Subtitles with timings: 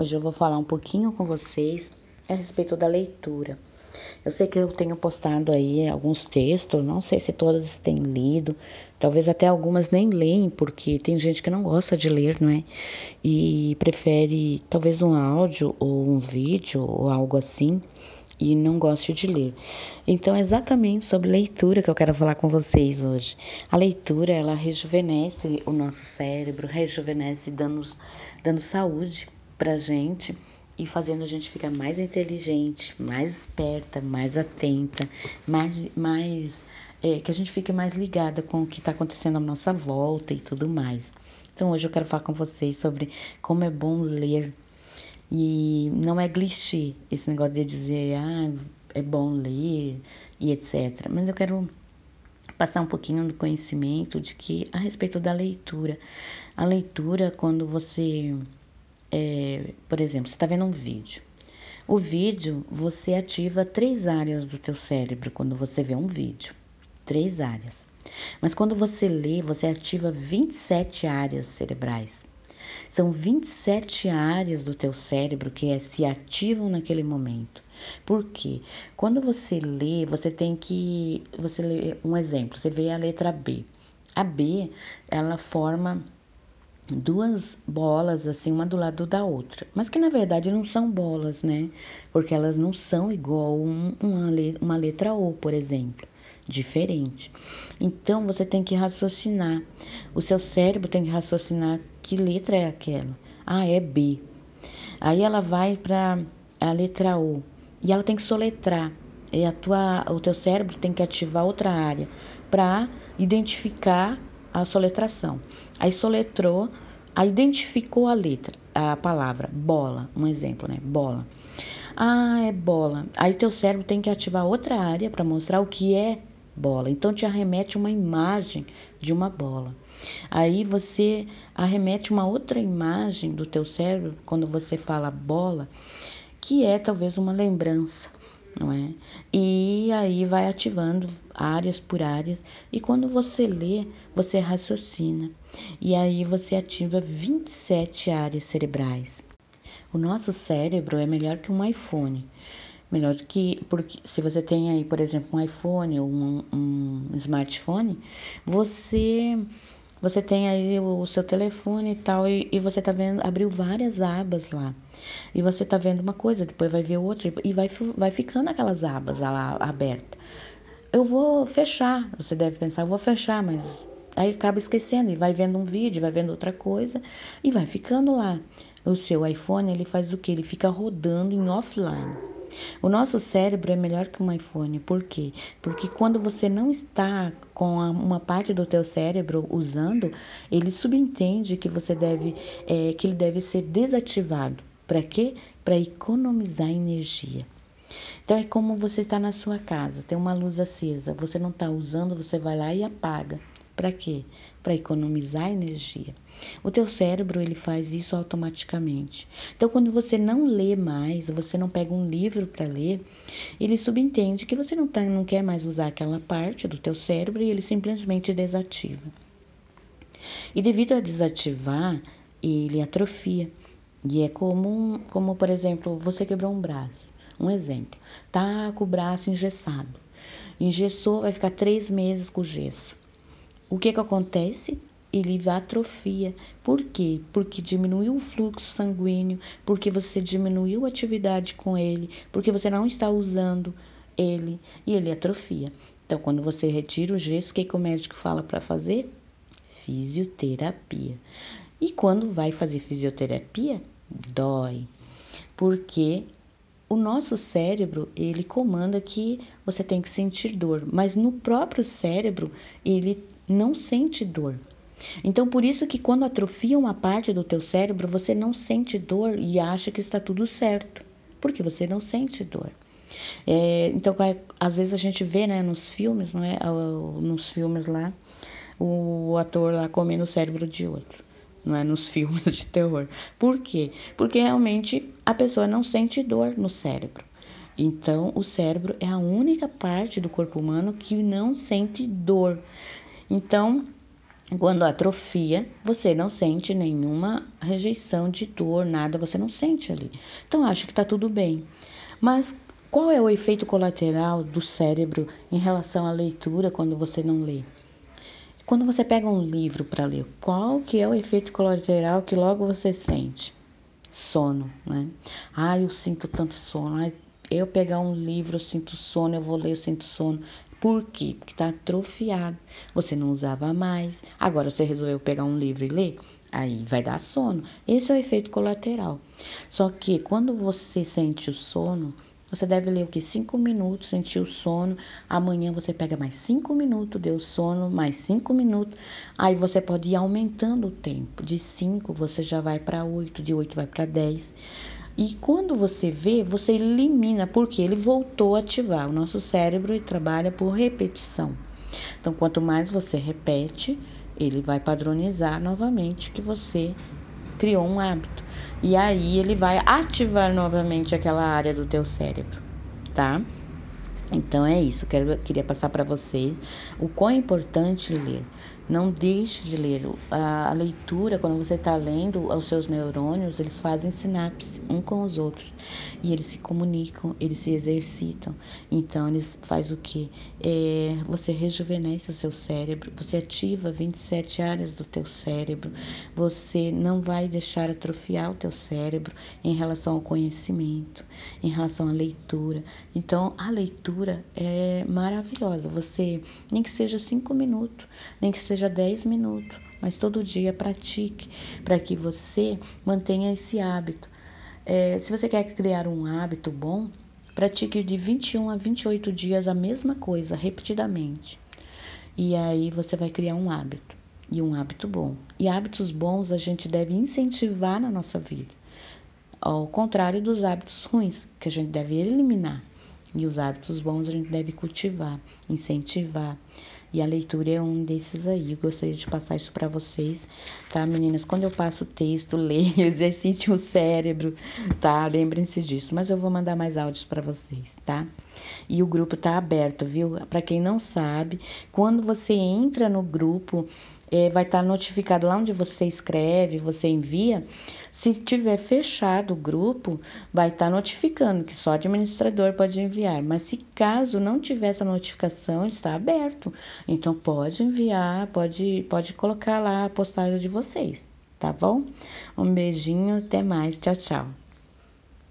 [0.00, 1.92] Hoje eu vou falar um pouquinho com vocês
[2.26, 3.58] a respeito da leitura.
[4.24, 8.56] Eu sei que eu tenho postado aí alguns textos, não sei se todas têm lido,
[8.98, 12.64] talvez até algumas nem leem, porque tem gente que não gosta de ler, não é?
[13.22, 17.82] E prefere talvez um áudio ou um vídeo ou algo assim
[18.40, 19.52] e não goste de ler.
[20.06, 23.36] Então, é exatamente sobre leitura que eu quero falar com vocês hoje.
[23.70, 27.86] A leitura, ela rejuvenesce o nosso cérebro, rejuvenesce dando,
[28.42, 29.28] dando saúde
[29.60, 30.34] pra gente
[30.78, 35.06] e fazendo a gente ficar mais inteligente, mais esperta, mais atenta,
[35.46, 36.64] mais, mais
[37.02, 40.32] é, que a gente fique mais ligada com o que está acontecendo à nossa volta
[40.32, 41.12] e tudo mais.
[41.54, 43.10] Então hoje eu quero falar com vocês sobre
[43.42, 44.50] como é bom ler.
[45.30, 48.50] E não é clichê esse negócio de dizer, ah,
[48.94, 50.00] é bom ler
[50.40, 51.06] e etc.
[51.10, 51.68] Mas eu quero
[52.56, 55.98] passar um pouquinho do conhecimento de que a respeito da leitura.
[56.56, 58.34] A leitura, quando você
[59.10, 61.22] é, por exemplo, você está vendo um vídeo.
[61.86, 66.54] O vídeo, você ativa três áreas do teu cérebro quando você vê um vídeo.
[67.04, 67.86] Três áreas.
[68.40, 72.24] Mas quando você lê, você ativa 27 áreas cerebrais.
[72.88, 77.62] São 27 áreas do teu cérebro que é, se ativam naquele momento.
[78.04, 78.60] Por quê?
[78.96, 81.22] Quando você lê, você tem que.
[81.38, 83.64] Você lê um exemplo, você vê a letra B.
[84.14, 84.70] A B,
[85.08, 86.04] ela forma
[86.90, 91.42] duas bolas assim uma do lado da outra, mas que na verdade não são bolas,
[91.42, 91.70] né?
[92.12, 96.06] Porque elas não são igual um, uma, uma letra O, por exemplo,
[96.46, 97.32] diferente.
[97.80, 99.62] Então você tem que raciocinar.
[100.14, 103.16] O seu cérebro tem que raciocinar que letra é aquela.
[103.46, 104.18] Ah, é B.
[105.00, 106.18] Aí ela vai para
[106.60, 107.42] a letra O
[107.82, 108.92] e ela tem que soletrar.
[109.32, 112.08] E a tua, o teu cérebro tem que ativar outra área
[112.50, 114.18] para identificar
[114.52, 115.40] a soletração.
[115.78, 116.68] Aí soletrou,
[117.14, 120.78] aí identificou a letra, a palavra bola, um exemplo, né?
[120.82, 121.26] Bola.
[121.96, 123.06] Ah, é bola.
[123.16, 126.22] Aí teu cérebro tem que ativar outra área para mostrar o que é
[126.56, 126.90] bola.
[126.90, 128.66] Então te arremete uma imagem
[129.00, 129.74] de uma bola.
[130.30, 135.68] Aí você arremete uma outra imagem do teu cérebro quando você fala bola,
[136.40, 138.08] que é talvez uma lembrança
[138.58, 138.90] não é?
[139.32, 145.30] E aí vai ativando áreas por áreas, e quando você lê, você raciocina,
[145.80, 149.22] e aí você ativa 27 áreas cerebrais.
[149.92, 152.28] O nosso cérebro é melhor que um iPhone.
[152.90, 157.98] Melhor que, porque se você tem aí, por exemplo, um iPhone ou um, um smartphone,
[158.44, 159.38] você
[160.00, 164.00] você tem aí o, seu telefone e tal, e, e, você tá vendo, abriu várias
[164.00, 164.74] abas lá.
[165.34, 168.82] E você tá vendo uma coisa, depois vai ver outra, e vai, vai ficando aquelas
[168.82, 170.18] abas lá abertas.
[170.92, 173.84] Eu vou fechar, você deve pensar, eu vou fechar, mas
[174.16, 177.00] aí acaba esquecendo, e vai vendo um vídeo, vai vendo outra coisa,
[177.44, 178.40] e vai ficando lá.
[178.84, 180.32] O seu iPhone, ele faz o que?
[180.32, 182.29] Ele fica rodando em offline.
[182.82, 185.32] O nosso cérebro é melhor que um iPhone, por quê?
[185.60, 190.12] Porque quando você não está com uma parte do teu cérebro usando,
[190.50, 192.34] ele subentende que você deve,
[192.66, 194.62] é, que ele deve ser desativado.
[194.86, 195.34] Para quê?
[195.64, 197.46] Para economizar energia.
[198.24, 201.68] Então é como você está na sua casa, tem uma luz acesa, você não está
[201.68, 203.40] usando, você vai lá e apaga.
[203.80, 204.24] Para quê?
[204.62, 206.14] Para economizar energia.
[206.62, 209.26] O teu cérebro ele faz isso automaticamente.
[209.56, 213.00] Então, quando você não lê mais, você não pega um livro para ler,
[213.58, 217.42] ele subentende que você não, tá, não quer mais usar aquela parte do teu cérebro
[217.42, 219.10] e ele simplesmente desativa.
[220.54, 222.02] E devido a desativar,
[222.42, 223.50] ele atrofia.
[224.04, 227.10] E é como, como por exemplo, você quebrou um braço.
[227.40, 227.98] Um exemplo,
[228.30, 229.98] tá com o braço engessado.
[230.60, 233.00] Engessou, vai ficar três meses com gesso.
[233.70, 234.78] O que que acontece?
[235.12, 236.34] ele atrofia.
[236.62, 237.20] Por quê?
[237.32, 242.86] Porque diminuiu o fluxo sanguíneo, porque você diminuiu a atividade com ele, porque você não
[242.86, 243.74] está usando
[244.16, 245.72] ele e ele atrofia.
[246.06, 249.12] Então, quando você retira o gesso, o que, que o médico fala para fazer?
[249.84, 251.16] Fisioterapia.
[251.80, 254.86] E quando vai fazer fisioterapia, dói.
[255.56, 256.24] Porque
[256.90, 262.50] o nosso cérebro, ele comanda que você tem que sentir dor, mas no próprio cérebro,
[262.84, 264.56] ele não sente dor.
[265.22, 269.38] Então, por isso que quando atrofia uma parte do teu cérebro, você não sente dor
[269.38, 271.02] e acha que está tudo certo,
[271.40, 272.70] porque você não sente dor.
[273.46, 274.14] É, então,
[274.58, 276.58] às vezes a gente vê, né, nos filmes, não é,
[277.20, 278.12] nos filmes lá,
[278.80, 281.22] o ator lá comendo o cérebro de outro,
[281.64, 283.08] não é, nos filmes de terror.
[283.38, 283.92] Por quê?
[284.16, 287.24] Porque realmente a pessoa não sente dor no cérebro.
[287.78, 292.58] Então, o cérebro é a única parte do corpo humano que não sente dor.
[293.30, 293.86] Então,
[294.58, 300.10] Quando atrofia, você não sente nenhuma rejeição de dor, nada, você não sente ali.
[300.46, 301.64] Então acha que tá tudo bem.
[302.20, 302.54] Mas
[302.90, 307.64] qual é o efeito colateral do cérebro em relação à leitura quando você não lê?
[308.70, 312.68] Quando você pega um livro para ler, qual que é o efeito colateral que logo
[312.68, 313.52] você sente?
[314.12, 315.08] Sono, né?
[315.52, 316.94] Ah, eu sinto tanto sono.
[316.94, 317.12] Ai,
[317.50, 320.42] eu pegar um livro, eu sinto sono, eu vou ler, eu sinto sono.
[320.80, 321.34] Por quê?
[321.36, 322.56] Porque está atrofiado.
[322.94, 324.22] Você não usava mais.
[324.38, 326.18] Agora você resolveu pegar um livro e ler?
[326.52, 327.64] Aí vai dar sono.
[327.88, 329.18] Esse é o efeito colateral.
[329.68, 332.14] Só que quando você sente o sono,
[332.50, 333.20] você deve ler o que?
[333.20, 334.96] Cinco minutos, sentir o sono.
[335.28, 338.98] Amanhã você pega mais cinco minutos, deu sono, mais cinco minutos.
[339.38, 341.44] Aí você pode ir aumentando o tempo.
[341.44, 344.52] De cinco você já vai para oito, de oito vai para dez.
[345.16, 349.08] E quando você vê, você elimina, porque ele voltou a ativar.
[349.08, 351.54] O nosso cérebro trabalha por repetição.
[352.20, 354.00] Então, quanto mais você repete,
[354.36, 356.96] ele vai padronizar novamente que você
[357.60, 358.42] criou um hábito.
[358.82, 362.58] E aí ele vai ativar novamente aquela área do teu cérebro,
[363.14, 363.40] tá?
[364.32, 366.56] Então é isso, quero, queria passar para vocês
[366.98, 368.42] o quão é importante ler.
[368.90, 370.02] Não deixe de ler.
[370.28, 375.22] A, a leitura, quando você está lendo, os seus neurônios, eles fazem sinapse um com
[375.22, 375.72] os outros.
[376.24, 378.52] E eles se comunicam, eles se exercitam.
[378.90, 380.28] Então, eles faz o quê?
[380.60, 385.92] É, você rejuvenesce o seu cérebro, você ativa 27 áreas do teu cérebro,
[386.34, 389.32] você não vai deixar atrofiar o teu cérebro
[389.62, 391.24] em relação ao conhecimento,
[391.62, 392.82] em relação à leitura.
[393.14, 395.88] Então, a leitura é maravilhosa.
[395.88, 396.42] Você,
[396.72, 398.08] nem que seja cinco minutos,
[398.40, 401.50] nem que seja seja 10 minutos, mas todo dia pratique
[401.84, 404.30] para que você mantenha esse hábito.
[404.86, 407.10] É, se você quer criar um hábito bom,
[407.54, 411.60] pratique de 21 a 28 dias a mesma coisa, repetidamente.
[412.38, 414.16] E aí você vai criar um hábito,
[414.50, 415.36] e um hábito bom.
[415.58, 418.72] E hábitos bons a gente deve incentivar na nossa vida,
[419.60, 422.82] ao contrário dos hábitos ruins, que a gente deve eliminar.
[423.34, 425.38] E os hábitos bons a gente deve cultivar,
[425.68, 426.56] incentivar.
[427.12, 428.76] E a leitura é um desses aí.
[428.80, 430.46] Gostaria de passar isso para vocês,
[430.92, 431.44] tá, meninas?
[431.44, 434.54] Quando eu passo o texto, leia, exercite o cérebro,
[435.00, 435.26] tá?
[435.26, 436.14] Lembrem-se disso.
[436.14, 438.26] Mas eu vou mandar mais áudios para vocês, tá?
[438.88, 440.38] E o grupo tá aberto, viu?
[440.48, 441.60] Para quem não sabe,
[441.90, 443.88] quando você entra no grupo,
[444.30, 447.66] é, vai estar tá notificado lá onde você escreve, você envia.
[448.12, 450.20] Se tiver fechado o grupo,
[450.52, 453.42] vai estar tá notificando que só administrador pode enviar.
[453.42, 456.72] Mas se caso não tiver essa notificação, está aberto.
[457.06, 461.26] Então pode enviar, pode, pode colocar lá a postagem de vocês,
[461.58, 462.04] tá bom?
[462.56, 464.46] Um beijinho, até mais, tchau, tchau.